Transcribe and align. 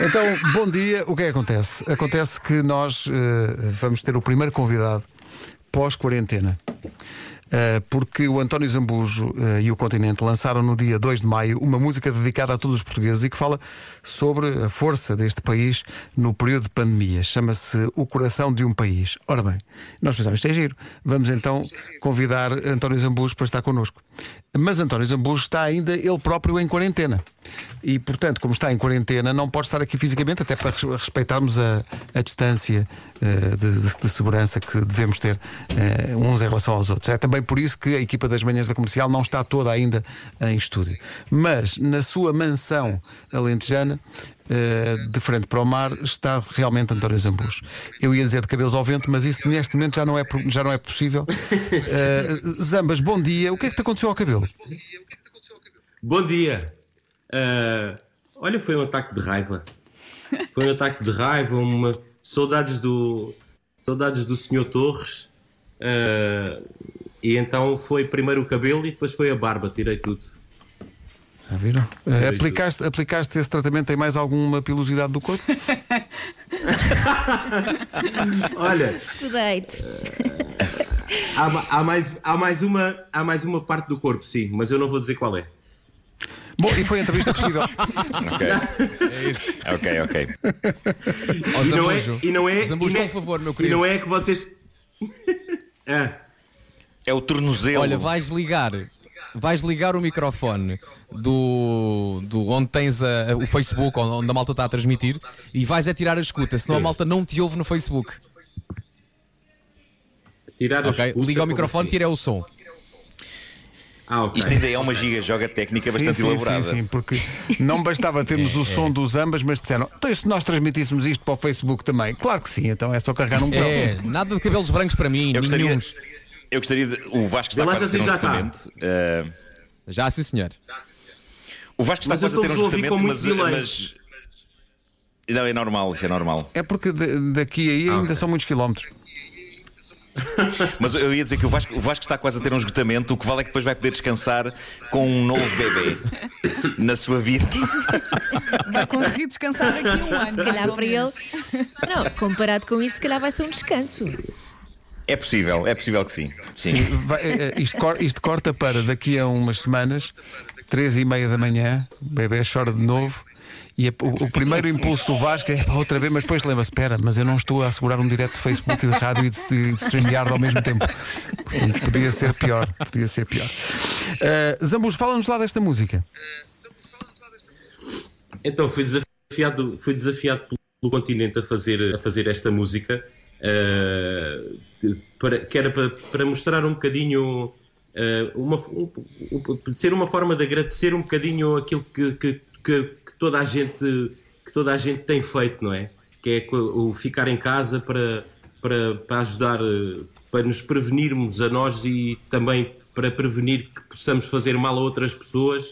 Então, 0.00 0.22
bom 0.52 0.70
dia. 0.70 1.02
O 1.08 1.16
que 1.16 1.22
é 1.22 1.24
que 1.26 1.30
acontece? 1.30 1.84
Acontece 1.90 2.40
que 2.40 2.62
nós 2.62 3.08
eh, 3.08 3.56
vamos 3.80 4.00
ter 4.00 4.16
o 4.16 4.22
primeiro 4.22 4.52
convidado 4.52 5.02
pós-quarentena. 5.72 6.56
Uh, 7.48 7.80
porque 7.88 8.28
o 8.28 8.40
António 8.40 8.68
Zambujo 8.68 9.30
uh, 9.30 9.58
e 9.58 9.72
o 9.72 9.76
Continente 9.76 10.22
lançaram 10.22 10.62
no 10.62 10.76
dia 10.76 10.98
2 10.98 11.22
de 11.22 11.26
maio 11.26 11.58
uma 11.60 11.78
música 11.78 12.12
dedicada 12.12 12.52
a 12.52 12.58
todos 12.58 12.76
os 12.76 12.82
portugueses 12.82 13.24
e 13.24 13.30
que 13.30 13.38
fala 13.38 13.58
sobre 14.02 14.64
a 14.64 14.68
força 14.68 15.16
deste 15.16 15.40
país 15.40 15.82
no 16.14 16.34
período 16.34 16.64
de 16.64 16.68
pandemia. 16.68 17.22
Chama-se 17.22 17.88
O 17.96 18.04
Coração 18.04 18.52
de 18.52 18.66
um 18.66 18.74
País. 18.74 19.16
Ora 19.26 19.42
bem, 19.42 19.56
nós 20.02 20.14
pensamos, 20.14 20.40
isto 20.40 20.48
é 20.48 20.52
giro. 20.52 20.76
Vamos 21.02 21.30
então 21.30 21.62
convidar 22.00 22.52
António 22.52 22.98
Zambujo 22.98 23.34
para 23.34 23.46
estar 23.46 23.62
connosco. 23.62 24.02
Mas 24.56 24.80
António 24.80 25.06
Zambujo 25.06 25.42
está 25.42 25.62
ainda 25.62 25.94
ele 25.94 26.18
próprio 26.18 26.58
em 26.58 26.66
quarentena. 26.66 27.22
E, 27.82 27.98
portanto, 27.98 28.40
como 28.40 28.52
está 28.52 28.72
em 28.72 28.78
quarentena, 28.78 29.32
não 29.32 29.48
pode 29.48 29.66
estar 29.66 29.80
aqui 29.80 29.96
fisicamente, 29.96 30.42
até 30.42 30.56
para 30.56 30.70
respeitarmos 30.70 31.58
a, 31.58 31.84
a 32.12 32.22
distância 32.22 32.88
uh, 33.22 33.56
de, 33.56 33.96
de, 34.00 34.08
segurança 34.08 34.58
que 34.58 34.80
devemos 34.80 35.18
ter 35.18 35.36
uh, 35.36 36.16
uns 36.16 36.40
em 36.40 36.48
relação 36.48 36.74
aos 36.74 36.90
outros. 36.90 37.08
É 37.08 37.16
também 37.16 37.42
por 37.42 37.58
isso 37.58 37.78
que 37.78 37.94
a 37.94 38.00
equipa 38.00 38.28
das 38.28 38.42
manhãs 38.42 38.66
da 38.66 38.74
comercial 38.74 39.08
não 39.08 39.22
está 39.22 39.44
toda 39.44 39.70
ainda 39.70 40.02
em 40.40 40.56
estúdio. 40.56 40.98
Mas 41.30 41.78
na 41.78 42.02
sua 42.02 42.32
mansão 42.32 43.00
alentejana, 43.32 43.98
Uh, 44.50 45.08
de 45.10 45.20
frente 45.20 45.46
para 45.46 45.60
o 45.60 45.64
mar 45.64 45.92
está 46.02 46.42
realmente 46.56 46.94
António 46.94 47.18
Zambus. 47.18 47.60
Eu 48.00 48.14
ia 48.14 48.24
dizer 48.24 48.40
de 48.40 48.46
cabelos 48.46 48.74
ao 48.74 48.82
vento, 48.82 49.10
mas 49.10 49.26
isso 49.26 49.46
neste 49.46 49.76
momento 49.76 49.96
já 49.96 50.06
não 50.06 50.18
é, 50.18 50.24
já 50.46 50.64
não 50.64 50.72
é 50.72 50.78
possível. 50.78 51.24
Uh, 51.24 52.62
Zambas, 52.62 53.00
bom 53.00 53.20
dia. 53.20 53.52
O 53.52 53.58
que 53.58 53.66
é 53.66 53.70
que 53.70 53.76
te 53.76 53.82
aconteceu 53.82 54.08
ao 54.08 54.14
cabelo? 54.14 54.46
Bom 56.02 56.24
dia. 56.24 56.74
Uh, 57.32 57.98
olha, 58.36 58.58
foi 58.58 58.76
um 58.76 58.82
ataque 58.82 59.14
de 59.14 59.20
raiva. 59.20 59.64
Foi 60.54 60.66
um 60.66 60.72
ataque 60.72 61.04
de 61.04 61.10
raiva, 61.10 61.56
uma 61.56 61.92
saudades 62.22 62.78
do 62.78 63.34
saudades 63.82 64.24
do 64.24 64.36
Senhor 64.36 64.64
Torres. 64.66 65.28
Uh, 65.80 66.62
e 67.22 67.36
então 67.36 67.78
foi 67.78 68.04
primeiro 68.04 68.42
o 68.42 68.46
cabelo 68.46 68.86
e 68.86 68.90
depois 68.90 69.12
foi 69.12 69.30
a 69.30 69.36
barba, 69.36 69.68
tirei 69.70 69.96
tudo. 69.96 70.24
Já 71.50 71.56
viram? 71.56 71.80
Uh, 72.06 72.28
aplicaste, 72.34 72.84
aplicaste 72.84 73.38
esse 73.38 73.48
tratamento 73.48 73.90
em 73.90 73.96
mais 73.96 74.16
alguma 74.16 74.60
pilosidade 74.60 75.12
do 75.12 75.20
corpo? 75.20 75.42
Olha. 78.56 79.00
To 79.18 79.30
date. 79.30 79.82
há, 81.36 81.78
há, 81.78 81.82
mais, 81.82 82.18
há, 82.22 82.36
mais 82.36 82.62
uma, 82.62 82.96
há 83.10 83.24
mais 83.24 83.44
uma 83.44 83.64
parte 83.64 83.88
do 83.88 83.98
corpo, 83.98 84.22
sim, 84.24 84.50
mas 84.52 84.70
eu 84.70 84.78
não 84.78 84.90
vou 84.90 85.00
dizer 85.00 85.14
qual 85.14 85.36
é. 85.38 85.46
Bom, 86.60 86.70
e 86.70 86.84
foi 86.84 86.98
a 86.98 87.02
entrevista 87.02 87.32
possível. 87.32 87.62
ok. 87.62 88.46
É 89.08 89.30
isso. 89.30 89.54
Ok, 89.72 90.00
ok. 90.00 90.28
Oh, 91.56 91.64
e, 91.64 91.68
não 91.70 91.90
é, 91.90 92.02
e 92.24 92.32
não 92.32 92.48
é. 92.48 92.64
Zambujo, 92.64 92.98
por 92.98 93.08
favor, 93.08 93.40
meu 93.40 93.54
querido. 93.54 93.74
E 93.74 93.76
não 93.76 93.86
é 93.86 93.96
que 93.98 94.08
vocês. 94.08 94.48
é. 95.86 96.12
é 97.06 97.14
o 97.14 97.20
tornozelo. 97.20 97.82
Olha, 97.82 97.96
vais 97.96 98.26
ligar. 98.26 98.72
Vais 99.34 99.60
ligar 99.60 99.94
o 99.94 100.00
microfone 100.00 100.80
do, 101.12 102.20
do 102.24 102.48
onde 102.48 102.68
tens 102.68 103.02
a, 103.02 103.36
o 103.36 103.46
Facebook, 103.46 103.98
onde 103.98 104.30
a 104.30 104.34
malta 104.34 104.52
está 104.52 104.64
a 104.64 104.68
transmitir, 104.68 105.20
e 105.52 105.64
vais 105.64 105.86
a 105.86 105.94
tirar 105.94 106.18
a 106.18 106.20
escuta, 106.20 106.56
senão 106.56 106.78
a 106.78 106.80
malta 106.80 107.04
não 107.04 107.24
te 107.24 107.40
ouve 107.40 107.56
no 107.56 107.64
Facebook. 107.64 108.12
Tirar 110.56 110.84
a 110.84 110.90
okay? 110.90 111.08
escuta. 111.08 111.26
Liga 111.26 111.44
o 111.44 111.46
microfone, 111.46 111.82
assim? 111.82 111.90
tira 111.90 112.08
o 112.08 112.16
som. 112.16 112.44
Ah, 114.10 114.24
okay. 114.24 114.40
Isto 114.40 114.52
ainda 114.52 114.66
é 114.70 114.78
uma 114.78 114.94
giga 114.94 115.20
joga 115.20 115.46
técnica 115.48 115.92
sim, 115.92 115.98
bastante 115.98 116.16
sim, 116.16 116.26
elaborada. 116.26 116.62
Sim, 116.62 116.76
sim, 116.76 116.84
porque 116.86 117.20
não 117.60 117.82
bastava 117.82 118.24
termos 118.24 118.56
o 118.56 118.64
som 118.66 118.90
dos 118.90 119.14
ambas, 119.14 119.42
mas 119.42 119.60
disseram, 119.60 119.88
então 119.94 120.10
e 120.10 120.16
se 120.16 120.26
nós 120.26 120.42
transmitíssemos 120.42 121.04
isto 121.04 121.22
para 121.22 121.34
o 121.34 121.36
Facebook 121.36 121.84
também? 121.84 122.14
Claro 122.14 122.40
que 122.40 122.48
sim, 122.48 122.68
então 122.68 122.94
é 122.94 122.98
só 122.98 123.12
carregar 123.12 123.42
um 123.42 123.50
botão. 123.50 123.66
É, 123.66 124.00
nada 124.02 124.34
de 124.34 124.40
cabelos 124.40 124.70
brancos 124.70 124.94
para 124.94 125.10
mim, 125.10 125.32
eu 125.34 125.42
gostaria. 125.42 125.78
Eu 126.50 126.60
gostaria 126.60 126.86
de. 126.86 127.02
O 127.08 127.26
Vasco 127.26 127.52
está 127.52 127.64
quase 127.64 127.84
a 127.84 127.88
ter 127.88 128.00
um 128.00 128.04
esgotamento. 128.04 128.72
Uh... 128.76 129.32
Já, 129.86 130.10
sim, 130.10 130.22
senhor. 130.22 130.50
O 131.76 131.84
Vasco 131.84 132.04
está 132.04 132.16
quase 132.16 132.36
a 132.36 132.40
ter 132.40 132.50
um 132.50 132.54
esgotamento, 132.54 132.98
mas, 132.98 133.24
mas. 133.24 133.94
Não, 135.28 135.44
é 135.44 135.52
normal, 135.52 135.92
isso 135.92 136.04
é 136.04 136.08
normal. 136.08 136.50
É 136.54 136.62
porque 136.62 136.90
daqui 136.92 137.68
aí 137.68 137.90
ainda 137.90 138.04
okay. 138.04 138.14
são 138.14 138.28
muitos 138.28 138.46
quilómetros. 138.46 138.90
Mas 140.80 140.94
eu 140.94 141.14
ia 141.14 141.22
dizer 141.22 141.36
que 141.36 141.46
o 141.46 141.48
Vasco, 141.48 141.74
o 141.74 141.80
Vasco 141.80 142.04
está 142.04 142.18
quase 142.18 142.38
a 142.38 142.42
ter 142.42 142.52
um 142.52 142.56
esgotamento. 142.56 143.14
O 143.14 143.16
que 143.16 143.26
vale 143.26 143.40
é 143.40 143.44
que 143.44 143.50
depois 143.50 143.64
vai 143.64 143.74
poder 143.74 143.90
descansar 143.90 144.52
com 144.90 145.06
um 145.06 145.24
novo 145.24 145.56
bebê 145.56 145.96
na 146.78 146.96
sua 146.96 147.20
vida. 147.20 147.46
Vai 148.72 148.86
conseguir 148.86 149.26
descansar 149.26 149.72
daqui 149.72 149.88
a 149.88 150.04
um 150.04 150.14
ano. 150.14 150.30
Se 150.30 150.36
calhar 150.36 150.72
para 150.72 150.84
ele. 150.84 151.12
Não, 151.88 152.10
comparado 152.18 152.66
com 152.66 152.82
isto, 152.82 152.96
se 152.96 153.00
calhar 153.00 153.18
vai 153.18 153.32
ser 153.32 153.44
um 153.44 153.50
descanso. 153.50 154.04
É 155.08 155.16
possível, 155.16 155.66
é 155.66 155.74
possível 155.74 156.04
que 156.04 156.12
sim. 156.12 156.32
Sim, 156.54 156.76
sim 156.76 156.82
vai, 157.06 157.22
é, 157.22 157.54
é, 157.56 157.60
isto, 157.60 157.76
isto, 157.98 158.20
corta 158.20 158.52
para 158.52 158.82
daqui 158.82 159.18
a 159.18 159.26
umas 159.26 159.60
semanas, 159.60 160.12
três 160.68 160.96
e 160.98 161.04
meia 161.04 161.28
da 161.28 161.38
manhã, 161.38 161.88
o 162.00 162.04
bebê 162.04 162.42
chora 162.44 162.72
de 162.72 162.82
novo 162.82 163.24
e 163.78 163.86
a, 163.86 163.92
o, 164.02 164.24
o, 164.24 164.30
primeiro 164.30 164.66
impulso 164.66 165.06
do 165.06 165.16
Vasco 165.16 165.52
é 165.52 165.64
outra 165.70 166.00
vez, 166.00 166.12
mas 166.12 166.24
depois 166.24 166.42
lembra 166.42 166.62
espera, 166.62 166.98
mas 166.98 167.16
eu 167.16 167.24
não 167.24 167.36
estou 167.36 167.62
a 167.62 167.68
assegurar 167.68 168.00
um 168.00 168.08
direto 168.08 168.32
de 168.32 168.38
Facebook 168.38 168.84
e 168.84 168.88
de 168.88 168.94
rádio 168.94 169.24
e 169.24 169.30
de, 169.30 169.46
de, 169.48 169.72
de 169.72 169.84
StreamYard 169.84 170.32
ao 170.32 170.38
mesmo 170.38 170.60
tempo. 170.60 170.84
Podia 171.84 172.10
ser 172.10 172.34
pior, 172.34 172.66
podia 172.90 173.06
ser 173.06 173.24
pior. 173.24 173.46
Uh, 173.46 174.66
Zambus, 174.66 174.96
fala-nos 174.96 175.28
lá 175.28 175.38
desta 175.38 175.60
música. 175.60 176.04
Então, 178.42 178.68
fui 178.68 178.82
desafiado, 178.82 179.78
fui 179.80 179.94
desafiado 179.94 180.42
pelo 180.80 180.90
continente 180.90 181.38
a 181.38 181.44
fazer, 181.44 181.94
a 181.94 181.98
fazer 182.00 182.26
esta 182.26 182.50
música, 182.50 183.04
uh, 183.40 184.58
para, 185.18 185.38
que 185.40 185.58
era 185.58 185.70
para, 185.70 185.90
para 185.90 186.24
mostrar 186.24 186.64
um 186.64 186.74
bocadinho. 186.74 187.52
Uh, 187.94 188.40
uma, 188.40 188.56
um, 188.68 188.92
um, 189.32 189.74
ser 189.74 189.92
uma 189.92 190.06
forma 190.06 190.36
de 190.36 190.44
agradecer 190.44 190.94
um 190.94 191.02
bocadinho 191.02 191.56
aquilo 191.56 191.82
que, 191.82 192.12
que, 192.12 192.40
que 192.62 193.18
toda 193.18 193.40
a 193.40 193.44
gente 193.44 194.12
que 194.48 194.52
toda 194.52 194.72
a 194.72 194.76
gente 194.76 195.02
tem 195.02 195.20
feito, 195.20 195.62
não 195.64 195.74
é? 195.74 195.90
Que 196.22 196.46
é 196.50 196.56
o 196.56 196.94
ficar 196.94 197.28
em 197.28 197.36
casa 197.36 197.80
para, 197.80 198.24
para, 198.60 198.94
para 198.94 199.20
ajudar, 199.20 199.58
para 200.30 200.42
nos 200.42 200.62
prevenirmos 200.62 201.40
a 201.40 201.48
nós 201.48 201.84
e 201.84 202.18
também 202.30 202.72
para 202.94 203.10
prevenir 203.10 203.68
que 203.74 203.82
possamos 203.82 204.26
fazer 204.26 204.56
mal 204.56 204.76
a 204.76 204.80
outras 204.80 205.14
pessoas. 205.14 205.70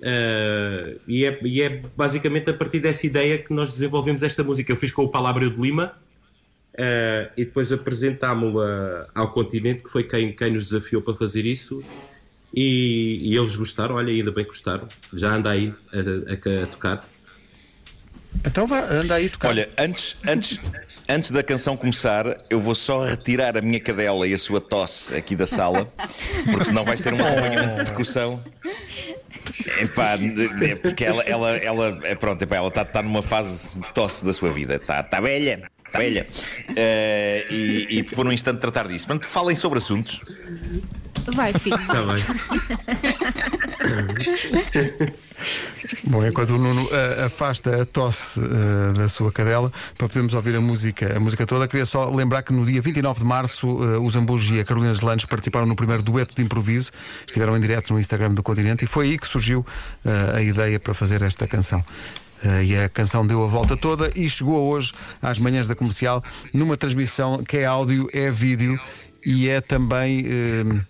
Uh, 0.00 0.96
e, 1.08 1.26
é, 1.26 1.38
e, 1.42 1.60
é, 1.60 1.82
basicamente 1.96 2.48
a 2.48 2.54
partir 2.54 2.78
dessa 2.78 3.04
ideia 3.04 3.36
que 3.36 3.52
nós 3.52 3.72
desenvolvemos 3.72 4.22
esta 4.22 4.44
música. 4.44 4.72
Eu 4.72 4.76
fiz 4.76 4.92
com 4.92 5.02
o 5.02 5.08
Palavra 5.08 5.50
de 5.50 5.60
Lima 5.60 5.92
uh, 6.78 7.32
e 7.36 7.44
depois 7.44 7.72
apresentámo-la 7.72 9.08
ao 9.14 9.32
continente, 9.32 9.82
que 9.82 9.90
foi 9.90 10.04
quem, 10.04 10.32
quem 10.32 10.52
nos 10.52 10.64
desafiou 10.64 11.02
para 11.02 11.14
fazer 11.14 11.44
isso. 11.44 11.82
E, 12.54 13.20
e, 13.22 13.36
eles 13.36 13.56
gostaram, 13.56 13.96
olha, 13.96 14.10
ainda 14.10 14.32
bem 14.32 14.44
que 14.44 14.50
gostaram. 14.50 14.88
Já 15.12 15.34
anda 15.34 15.50
aí 15.50 15.72
a, 15.92 15.98
a, 15.98 16.62
a 16.62 16.66
tocar. 16.66 17.04
Então 18.44 18.66
vá, 18.66 18.80
anda 18.90 19.16
aí 19.16 19.26
a 19.26 19.30
tocar. 19.30 19.48
Olha, 19.48 19.68
antes, 19.76 20.16
antes, 20.26 20.58
antes 21.08 21.30
da 21.30 21.42
canção 21.42 21.76
começar, 21.76 22.38
eu 22.48 22.60
vou 22.60 22.74
só 22.74 23.04
retirar 23.04 23.56
a 23.56 23.60
minha 23.60 23.80
cadela 23.80 24.26
e 24.26 24.32
a 24.32 24.38
sua 24.38 24.60
tosse 24.60 25.14
aqui 25.14 25.36
da 25.36 25.46
sala, 25.46 25.90
porque 26.50 26.64
senão 26.66 26.84
vais 26.84 27.00
ter 27.02 27.12
um 27.12 27.20
acompanhamento 27.20 27.74
de 27.74 27.84
percussão. 27.84 28.42
Epá, 29.80 30.16
é 30.62 30.74
porque 30.76 31.04
ela, 31.04 31.22
ela, 31.22 31.56
ela, 31.56 31.98
é 32.04 32.14
pronto, 32.14 32.40
epá, 32.42 32.56
ela 32.56 32.68
está 32.68 32.84
tá 32.84 33.02
numa 33.02 33.22
fase 33.22 33.70
de 33.78 33.90
tosse 33.92 34.24
da 34.24 34.32
sua 34.32 34.50
vida, 34.50 34.76
está 34.76 35.02
tá 35.02 35.20
velha. 35.20 35.70
Velha. 35.92 36.26
Uh, 36.68 37.52
e, 37.52 37.86
e 37.90 38.02
por 38.02 38.26
um 38.26 38.32
instante 38.32 38.60
tratar 38.60 38.88
disso. 38.88 39.06
Portanto, 39.06 39.26
falem 39.26 39.56
sobre 39.56 39.78
assuntos. 39.78 40.20
Vai, 41.34 41.52
filho. 41.52 41.76
Está 41.76 42.02
bem. 42.02 42.24
Bom, 46.04 46.26
enquanto 46.26 46.50
o 46.50 46.58
Nuno 46.58 46.84
uh, 46.84 47.26
afasta 47.26 47.82
a 47.82 47.86
tosse 47.86 48.40
uh, 48.40 48.92
da 48.94 49.08
sua 49.08 49.30
cadela 49.30 49.72
para 49.96 50.08
podermos 50.08 50.34
ouvir 50.34 50.56
a 50.56 50.60
música, 50.60 51.16
a 51.16 51.20
música 51.20 51.46
toda, 51.46 51.68
queria 51.68 51.86
só 51.86 52.10
lembrar 52.10 52.42
que 52.42 52.52
no 52.52 52.64
dia 52.64 52.80
29 52.80 53.20
de 53.20 53.24
março 53.24 53.68
uh, 53.68 54.04
os 54.04 54.16
Ambos 54.16 54.50
e 54.50 54.58
a 54.60 54.64
Carolina 54.64 54.94
Landes 55.02 55.26
participaram 55.26 55.66
no 55.66 55.76
primeiro 55.76 56.02
dueto 56.02 56.34
de 56.34 56.42
improviso, 56.42 56.90
estiveram 57.26 57.56
em 57.56 57.60
direto 57.60 57.92
no 57.92 58.00
Instagram 58.00 58.34
do 58.34 58.42
Continente 58.42 58.84
e 58.84 58.88
foi 58.88 59.06
aí 59.06 59.18
que 59.18 59.26
surgiu 59.26 59.64
a 60.34 60.40
ideia 60.42 60.80
para 60.80 60.94
fazer 60.94 61.22
esta 61.22 61.46
canção. 61.46 61.84
Uh, 62.44 62.62
e 62.62 62.76
a 62.76 62.88
canção 62.88 63.26
deu 63.26 63.44
a 63.44 63.48
volta 63.48 63.76
toda 63.76 64.12
e 64.14 64.30
chegou 64.30 64.68
hoje 64.68 64.92
às 65.20 65.38
manhãs 65.38 65.66
da 65.66 65.74
comercial 65.74 66.22
numa 66.52 66.76
transmissão 66.76 67.42
que 67.42 67.58
é 67.58 67.64
áudio, 67.64 68.08
é 68.12 68.30
vídeo 68.30 68.78
e 69.24 69.48
é 69.48 69.60
também. 69.60 70.26
Uh, 70.26 70.80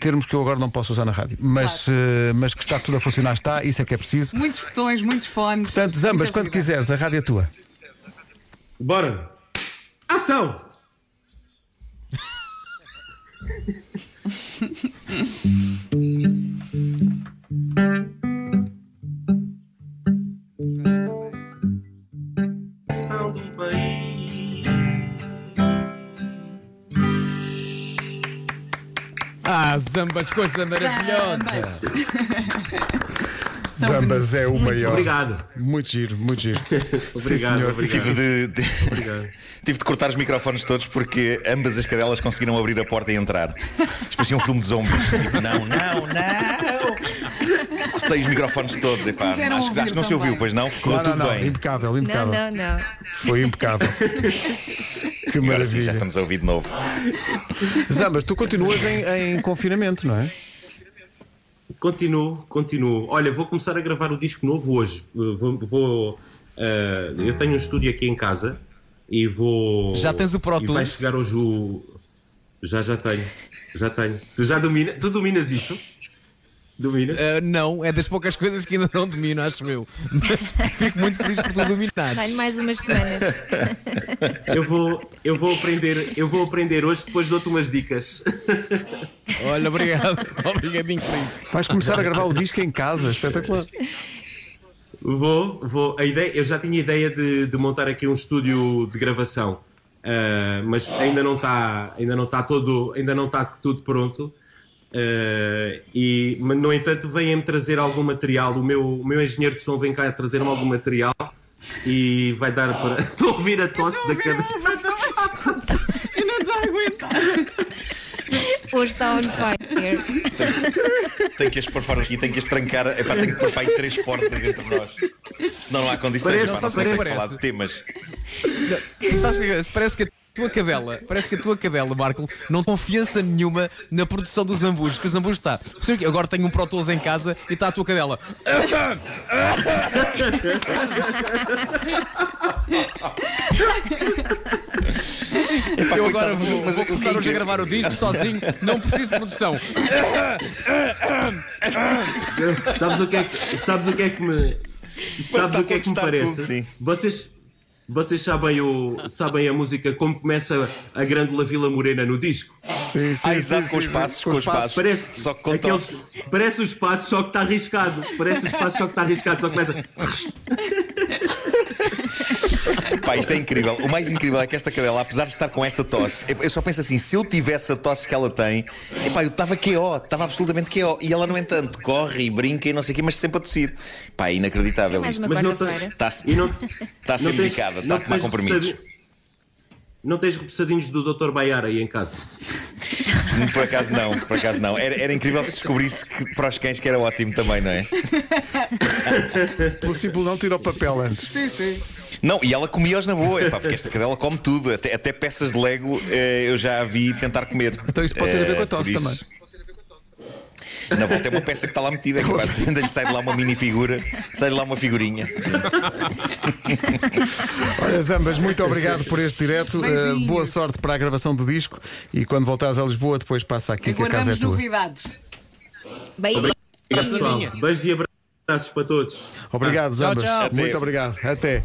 termos 0.00 0.24
que 0.24 0.34
eu 0.34 0.40
agora 0.40 0.58
não 0.58 0.70
posso 0.70 0.94
usar 0.94 1.04
na 1.04 1.12
rádio, 1.12 1.36
mas, 1.40 1.84
claro. 1.84 2.00
uh, 2.00 2.34
mas 2.34 2.54
que 2.54 2.62
está 2.62 2.80
tudo 2.80 2.96
a 2.96 3.00
funcionar, 3.00 3.34
está, 3.34 3.62
isso 3.62 3.82
é 3.82 3.84
que 3.84 3.92
é 3.92 3.98
preciso. 3.98 4.34
Muitos 4.34 4.60
botões, 4.60 5.02
muitos 5.02 5.26
fones. 5.26 5.72
Portanto, 5.72 5.98
Zambas, 5.98 6.30
quando 6.30 6.50
quiseres, 6.50 6.90
a 6.90 6.96
rádio 6.96 7.18
é 7.18 7.22
tua. 7.22 7.50
Bora! 8.80 9.30
Ação! 10.08 10.58
Ah, 29.52 29.76
zambas, 29.78 30.30
coisa 30.30 30.64
maravilhosa. 30.64 31.90
Zambas 33.78 34.34
é 34.34 34.46
o 34.46 34.58
maior. 34.58 34.90
Obrigado. 34.92 35.42
Muito 35.56 35.88
giro, 35.90 36.16
muito 36.16 36.40
giro. 36.42 36.60
Obrigado, 37.14 37.56
senhor. 37.56 37.70
obrigado. 37.72 38.02
Tive 38.02 38.14
de, 38.14 38.46
de- 38.48 38.86
Obrigado. 38.86 39.28
tive 39.64 39.78
de 39.78 39.84
cortar 39.84 40.10
os 40.10 40.16
microfones 40.16 40.64
todos 40.64 40.86
porque 40.86 41.40
ambas 41.46 41.76
as 41.78 41.86
cadelas 41.86 42.20
conseguiram 42.20 42.56
abrir 42.58 42.78
a 42.78 42.84
porta 42.84 43.10
e 43.10 43.16
entrar. 43.16 43.54
Parecia 44.16 44.36
um 44.36 44.40
filme 44.40 44.60
de 44.60 44.66
zombies. 44.66 45.08
Tipo, 45.08 45.40
não, 45.40 45.64
não, 45.66 46.06
não. 46.06 47.90
Cortei 47.90 48.20
os 48.20 48.26
microfones 48.26 48.76
todos. 48.76 49.06
Epá, 49.06 49.32
acho, 49.32 49.42
acho 49.52 49.70
que 49.72 49.76
não 49.76 49.86
se 49.86 49.92
também. 50.10 50.12
ouviu, 50.14 50.36
pois 50.36 50.52
não? 50.52 50.70
Ficou 50.70 50.92
Não, 50.92 51.02
não, 51.02 51.10
tudo 51.12 51.24
não, 51.24 51.30
bem. 51.30 51.46
impecável, 51.46 51.92
Não, 51.92 51.98
impecável. 51.98 52.32
não, 52.34 52.50
não. 52.52 52.78
Foi 53.14 53.42
impecável. 53.42 53.88
Que 55.30 55.38
Agora 55.38 55.64
sim, 55.64 55.76
maravilha. 55.78 55.82
já 55.84 55.92
estamos 55.92 56.16
a 56.16 56.20
ouvir 56.20 56.38
de 56.38 56.46
novo. 56.46 56.68
Zambas, 57.92 58.24
tu 58.24 58.34
continuas 58.36 58.82
em, 58.84 59.36
em 59.36 59.40
confinamento, 59.40 60.06
não 60.06 60.16
é? 60.16 60.30
Continuo, 61.78 62.44
continuo. 62.48 63.06
Olha, 63.08 63.32
vou 63.32 63.46
começar 63.46 63.76
a 63.76 63.80
gravar 63.80 64.12
o 64.12 64.18
disco 64.18 64.44
novo 64.44 64.72
hoje. 64.74 65.04
Uh, 65.14 65.36
Vou, 65.36 65.58
vou, 65.58 66.10
uh, 66.12 67.22
eu 67.22 67.36
tenho 67.38 67.52
um 67.52 67.56
estúdio 67.56 67.88
aqui 67.90 68.06
em 68.08 68.14
casa 68.16 68.58
e 69.08 69.26
vou. 69.26 69.94
Já 69.94 70.12
tens 70.12 70.34
o 70.34 70.40
Pro 70.40 70.56
e 70.56 70.58
vai 70.58 70.66
Tools? 70.66 70.88
chegar 70.96 71.14
hoje 71.14 71.34
o. 71.34 71.82
Já, 72.62 72.82
já 72.82 72.96
tenho. 72.96 73.24
Já 73.74 73.88
tenho. 73.88 74.20
Tu 74.36 74.44
já 74.44 74.58
domina, 74.58 74.92
tu 74.92 75.08
dominas 75.10 75.50
isso? 75.50 75.78
Dominas? 76.80 77.18
Ah, 77.18 77.40
não, 77.42 77.84
é 77.84 77.92
das 77.92 78.08
poucas 78.08 78.34
coisas 78.36 78.64
que 78.64 78.76
ainda 78.76 78.88
não 78.92 79.06
domino, 79.06 79.42
acho 79.42 79.68
eu. 79.68 79.86
Mas 80.10 80.52
fico 80.78 80.98
muito 80.98 81.18
feliz 81.18 81.38
por 81.38 81.52
tu 81.52 81.64
dominares. 81.66 82.16
Dá-lhe 82.16 82.32
mais 82.32 82.58
umas 82.58 82.78
semanas. 82.78 83.42
Eu 84.46 84.64
vou, 84.64 85.10
eu 85.22 85.36
vou 85.36 85.54
aprender, 85.54 86.14
eu 86.16 86.26
vou 86.26 86.42
aprender 86.42 86.84
hoje, 86.84 87.04
depois 87.04 87.28
dou-te 87.28 87.48
umas 87.48 87.70
dicas. 87.70 88.24
Olha, 89.44 89.68
obrigado. 89.68 90.26
Obrigadinho 90.44 91.02
por 91.02 91.18
isso. 91.18 91.46
Vais 91.52 91.68
começar 91.68 92.00
a 92.00 92.02
gravar 92.02 92.24
o 92.24 92.32
disco 92.32 92.60
em 92.60 92.70
casa, 92.70 93.10
espetacular. 93.10 93.66
Vou, 95.02 95.60
vou. 95.62 95.96
A 95.98 96.04
ideia, 96.06 96.34
eu 96.34 96.44
já 96.44 96.58
tinha 96.58 96.78
ideia 96.78 97.10
de, 97.10 97.46
de 97.46 97.56
montar 97.58 97.88
aqui 97.88 98.06
um 98.06 98.14
estúdio 98.14 98.88
de 98.90 98.98
gravação, 98.98 99.60
ah, 100.02 100.62
mas 100.64 100.90
ainda 100.98 101.22
não 101.22 101.36
está, 101.36 101.94
ainda 101.98 102.16
não 102.16 102.24
está 102.24 102.42
todo, 102.42 102.94
ainda 102.96 103.14
não 103.14 103.26
está 103.26 103.44
tudo 103.44 103.82
pronto. 103.82 104.32
Ah, 104.92 105.78
e, 105.94 106.36
mas, 106.40 106.58
no 106.58 106.72
entanto, 106.72 107.08
vem-me 107.08 107.42
trazer 107.42 107.78
algum 107.78 108.02
material. 108.02 108.52
O 108.54 108.62
meu, 108.64 109.00
o 109.00 109.06
meu 109.06 109.20
engenheiro 109.22 109.54
de 109.56 109.62
som 109.62 109.78
vem 109.78 109.92
cá 109.92 110.10
trazer-me 110.12 110.46
algum 110.48 110.64
material 110.64 111.14
e 111.86 112.34
vai 112.38 112.50
dar 112.52 112.72
para. 112.80 113.00
Estou 113.02 113.28
a 113.30 113.32
ouvir 113.34 113.60
a 113.60 113.68
tosse 113.68 113.96
da 114.08 114.14
cadeira. 114.16 114.44
Eu 116.16 116.26
não 116.26 116.38
estou 116.38 116.54
a 116.54 116.58
aguentar. 116.58 117.10
Hoje 118.72 118.92
está 118.92 119.14
on 119.16 119.22
fire. 119.22 119.58
Tenho 121.36 121.50
que 121.50 121.58
as 121.58 121.66
pôr 121.66 121.82
fora 121.82 122.02
aqui, 122.02 122.16
tenho 122.16 122.32
que 122.32 122.38
as 122.38 122.44
trancar. 122.44 122.86
Epá, 122.98 123.14
tenho 123.16 123.34
que 123.34 123.40
pôr 123.40 123.50
para 123.50 123.62
aí 123.62 123.74
três 123.74 123.96
portas 124.04 124.44
entre 124.44 124.64
nós. 124.68 124.94
Senão 125.52 125.82
não 125.82 125.90
há 125.90 125.96
condições. 125.96 126.36
Parece- 126.36 126.50
Epá, 126.52 126.60
não 126.60 126.70
se 126.70 126.76
parece- 126.76 126.96
consegue 126.96 127.10
falar 127.10 127.28
parece. 127.28 127.34
de 127.34 127.40
temas. 127.40 127.84
Sabes 129.20 129.36
o 129.36 129.40
que 129.40 129.50
é? 129.50 129.60
Parece 129.72 129.96
que 129.96 130.08
tua 130.34 130.48
cadela, 130.48 131.00
parece 131.06 131.28
que 131.28 131.34
a 131.34 131.40
tua 131.40 131.56
cadela, 131.56 131.94
Marco, 131.94 132.28
não 132.48 132.62
tem 132.62 132.70
confiança 132.70 133.20
nenhuma 133.20 133.68
na 133.90 134.06
produção 134.06 134.44
dos 134.44 134.62
ambujos. 134.62 134.98
Que 134.98 135.06
os 135.06 135.14
ambujos 135.14 135.38
está. 135.38 135.58
Quê? 135.58 136.04
Agora 136.06 136.26
tenho 136.26 136.46
um 136.46 136.50
Pro 136.50 136.66
Tools 136.66 136.88
em 136.88 136.98
casa 136.98 137.36
e 137.48 137.54
está 137.54 137.68
a 137.68 137.72
tua 137.72 137.84
cadela. 137.84 138.18
Epá, 145.76 145.96
Eu 145.96 146.06
agora 146.06 146.34
vou, 146.34 146.64
mas 146.64 146.74
vou 146.76 146.84
é 146.84 146.86
começar 146.86 147.16
hoje 147.16 147.30
a 147.30 147.32
gravar 147.32 147.60
o 147.60 147.66
disco 147.66 147.90
sozinho, 147.90 148.40
não 148.62 148.80
preciso 148.80 149.10
de 149.10 149.16
produção. 149.16 149.56
Sabes 152.78 153.00
o 153.00 153.06
que 153.06 153.16
é 153.16 153.24
que, 153.24 153.58
sabes 153.58 153.86
o 153.88 153.92
que, 153.92 154.02
é 154.02 154.10
que 154.10 154.22
me. 154.22 154.56
Sabes 155.22 155.58
o 155.58 155.64
que 155.64 155.74
é 155.74 155.80
que 155.80 155.88
me 155.88 155.94
parece? 155.94 156.34
tudo, 156.36 156.42
sim. 156.44 156.66
Vocês, 156.80 157.28
vocês 157.92 158.22
sabem, 158.22 158.60
o, 158.60 158.96
sabem 159.08 159.48
a 159.48 159.52
música 159.52 159.92
como 159.92 160.18
começa 160.20 160.70
a 160.94 161.04
Grândola 161.04 161.44
Vila 161.44 161.68
Morena 161.68 162.06
no 162.06 162.18
disco? 162.18 162.54
Sim, 162.92 163.14
sim, 163.14 163.20
Ah, 163.28 163.34
exato, 163.34 163.64
sim, 163.64 163.68
com 163.70 163.76
os 163.78 163.86
passos, 163.88 164.24
com 164.24 164.30
os 164.30 164.44
passos. 164.44 164.74
Parece, 164.74 165.06
Só 165.12 165.34
que 165.34 165.50
aqueles- 165.50 166.00
parece 166.30 166.60
o 166.60 166.64
espaço, 166.64 167.10
só 167.10 167.22
que 167.22 167.28
está 167.30 167.40
arriscado. 167.40 168.02
Parece 168.16 168.44
o 168.44 168.46
espaço, 168.46 168.78
só 168.78 168.84
que 168.84 168.90
está 168.92 169.02
arriscado. 169.02 169.40
Só 169.40 169.50
começa. 169.50 169.74
Pá, 173.10 173.16
isto 173.16 173.32
é 173.32 173.36
incrível. 173.36 173.74
O 173.82 173.88
mais 173.88 174.10
incrível 174.10 174.40
é 174.40 174.46
que 174.46 174.54
esta 174.54 174.70
cadela, 174.70 175.00
apesar 175.00 175.24
de 175.24 175.32
estar 175.32 175.48
com 175.48 175.64
esta 175.64 175.82
tosse, 175.82 176.24
eu 176.40 176.48
só 176.48 176.62
penso 176.62 176.80
assim: 176.80 176.96
se 176.96 177.16
eu 177.16 177.24
tivesse 177.24 177.72
a 177.72 177.76
tosse 177.76 178.06
que 178.06 178.14
ela 178.14 178.30
tem, 178.30 178.64
epá, 179.04 179.24
eu 179.24 179.28
estava 179.30 179.56
QO, 179.56 179.96
estava 179.96 180.22
absolutamente 180.24 180.70
QO. 180.70 180.96
E 181.00 181.12
ela, 181.12 181.26
no 181.26 181.36
entanto, 181.36 181.80
corre 181.82 182.24
e 182.24 182.30
brinca 182.30 182.68
e 182.68 182.72
não 182.72 182.82
sei 182.84 182.92
o 182.92 182.96
quê, 182.96 183.02
mas 183.02 183.16
sempre 183.16 183.38
a 183.38 183.40
tossir. 183.40 183.74
Pá, 184.16 184.28
é 184.28 184.34
inacreditável 184.34 185.00
Mais 185.00 185.16
isto. 185.16 185.28
Mas 185.28 185.42
não. 185.42 185.52
Está 185.52 186.12
E 186.24 186.34
não, 186.36 186.46
está 186.46 187.14
a 187.14 187.18
ser 187.18 187.24
não 187.24 187.30
tens- 187.32 187.36
medicada, 187.42 187.80
está 187.80 187.96
a 187.96 188.00
tomar 188.00 188.16
repousadinho- 188.20 188.78
Não 190.04 190.16
tens 190.18 190.36
repousadinhos 190.36 190.90
do 190.90 191.02
Dr. 191.02 191.32
Baiar 191.32 191.64
aí 191.64 191.82
em 191.82 191.86
casa? 191.88 192.14
Por 193.52 193.62
acaso 193.62 193.92
não, 193.92 194.18
por 194.20 194.36
acaso 194.36 194.60
não. 194.60 194.78
Era, 194.78 194.94
era 195.00 195.12
incrível 195.12 195.42
que 195.42 195.48
se 195.50 195.56
descobrisse 195.56 196.04
que 196.06 196.34
para 196.34 196.48
os 196.48 196.58
cães 196.58 196.78
que 196.78 196.88
era 196.88 196.98
ótimo 196.98 197.32
também, 197.34 197.60
não 197.60 197.70
é? 197.70 197.86
Pelo 199.80 199.94
simples 199.94 200.24
não 200.24 200.36
tira 200.36 200.56
o 200.56 200.60
papel 200.60 201.00
antes. 201.00 201.28
Sim, 201.28 201.48
sim. 201.50 201.82
Não, 202.22 202.40
e 202.42 202.52
ela 202.52 202.68
comia-os 202.68 203.06
na 203.06 203.14
boa, 203.14 203.40
epá, 203.42 203.58
porque 203.60 203.74
esta 203.74 203.88
cadela 203.88 204.16
come 204.16 204.36
tudo, 204.38 204.72
até, 204.72 204.94
até 204.94 205.12
peças 205.12 205.52
de 205.52 205.58
Lego 205.58 206.00
eh, 206.10 206.46
eu 206.48 206.58
já 206.58 206.80
a 206.80 206.84
vi 206.84 207.14
tentar 207.14 207.46
comer. 207.46 207.78
Então 207.88 208.04
isto 208.04 208.16
pode 208.18 208.32
ter 208.32 208.42
a 208.42 208.44
ver 208.44 208.54
com 208.56 208.60
a 208.60 208.64
Eh, 208.64 208.66
tosse 208.66 208.92
isso- 208.92 209.26
Na 210.90 211.06
volta 211.06 211.28
é 211.28 211.30
uma 211.30 211.40
peça 211.40 211.66
que 211.68 211.70
está 211.70 211.80
lá 211.80 211.90
metida, 211.90 212.20
é 212.20 212.24
capaz 212.24 212.56
de 212.56 212.68
ainda 212.68 212.80
lhe 212.80 212.88
sai 212.88 213.06
de 213.06 213.12
lá 213.12 213.20
uma 213.20 213.34
mini 213.36 213.54
figura, 213.54 214.02
sai 214.34 214.50
de 214.50 214.56
lá 214.56 214.64
uma 214.64 214.76
figurinha. 214.76 215.28
Olha, 217.82 218.02
Zambas, 218.02 218.38
muito 218.38 218.62
obrigado 218.64 219.04
por 219.04 219.18
este 219.18 219.38
direto. 219.38 219.78
Uh, 219.78 219.82
Beijinhos. 219.82 220.26
boa 220.26 220.46
sorte 220.46 220.78
para 220.78 220.94
a 220.94 220.98
gravação 220.98 221.34
do 221.34 221.44
disco 221.46 221.78
e 222.12 222.24
quando 222.24 222.44
voltares 222.44 222.78
a 222.78 222.82
Lisboa, 222.82 223.18
depois 223.18 223.44
passa 223.44 223.72
aqui 223.74 223.94
que 223.94 224.02
a 224.02 224.08
casa 224.08 224.32
é 224.32 224.34
Aguardamos 224.34 224.40
tua. 224.40 224.50
novidades. 224.50 225.20
Beijinho. 226.18 226.52
Obrigado, 226.90 227.12
pessoal. 227.12 227.60
Beijos 227.60 227.84
e 227.84 227.92
abraços 227.92 228.68
para 228.74 228.84
todos. 228.84 229.24
Obrigado, 229.52 229.94
Zambas. 229.94 230.24
tchau. 230.24 230.48
Muito 230.52 230.76
obrigado. 230.76 231.16
Até. 231.24 231.64